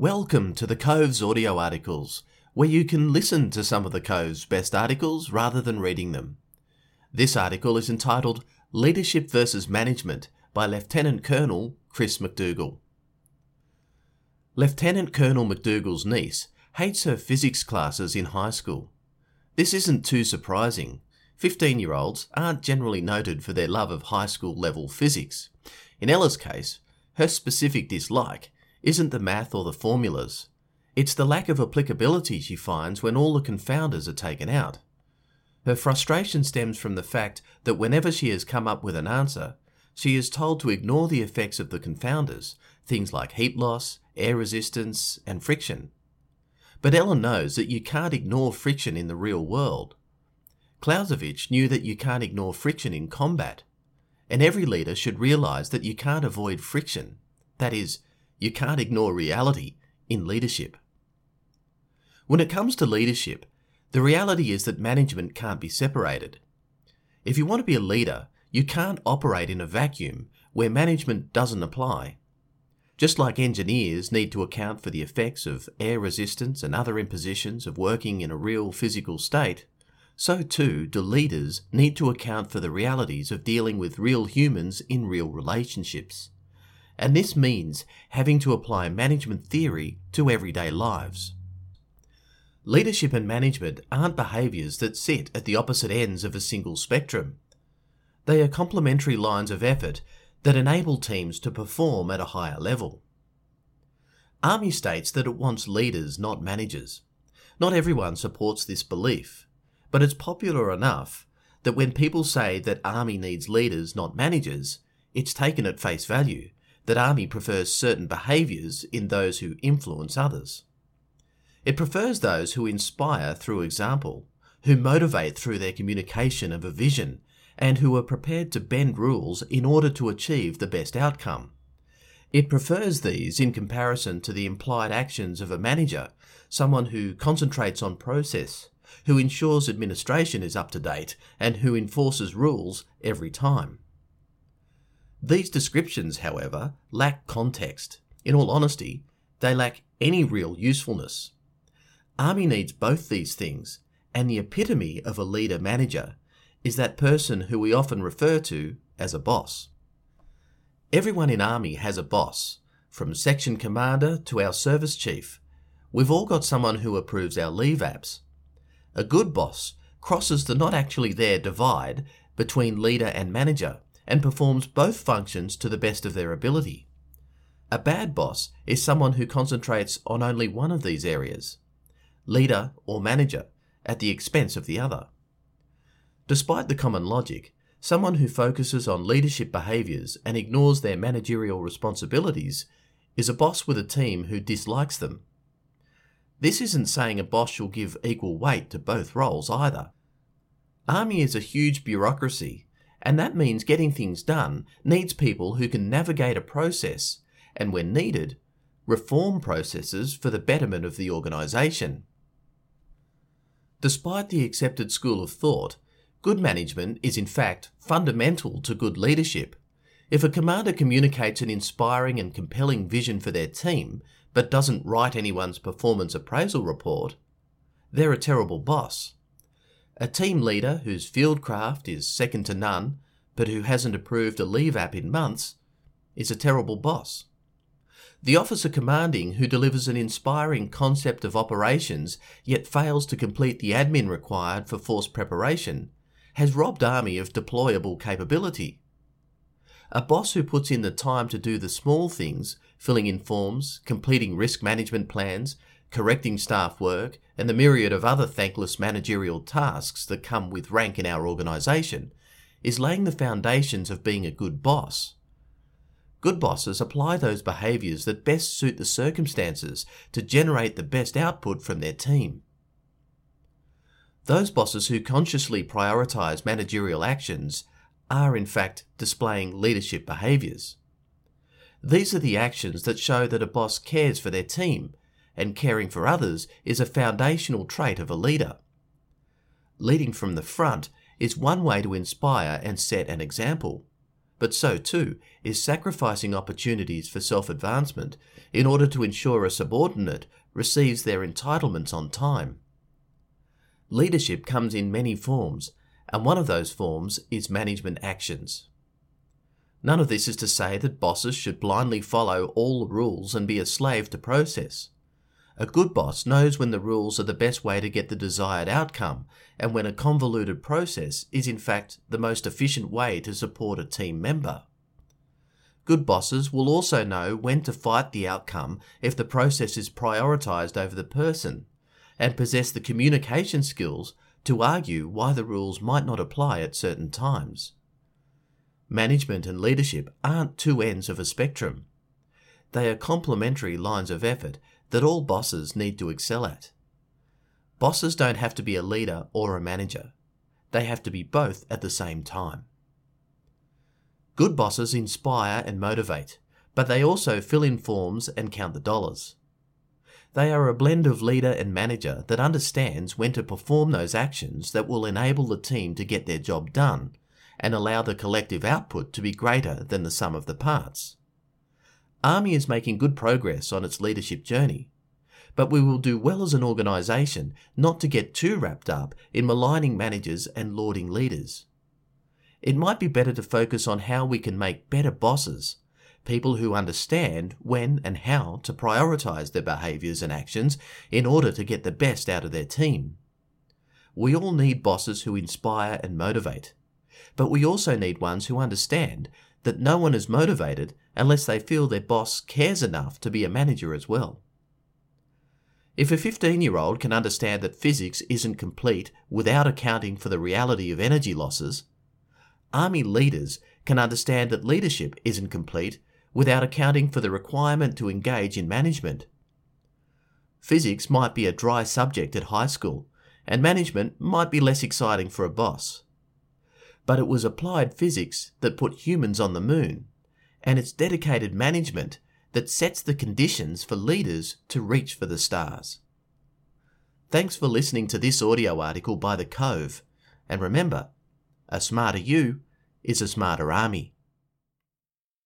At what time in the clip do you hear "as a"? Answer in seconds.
158.98-159.18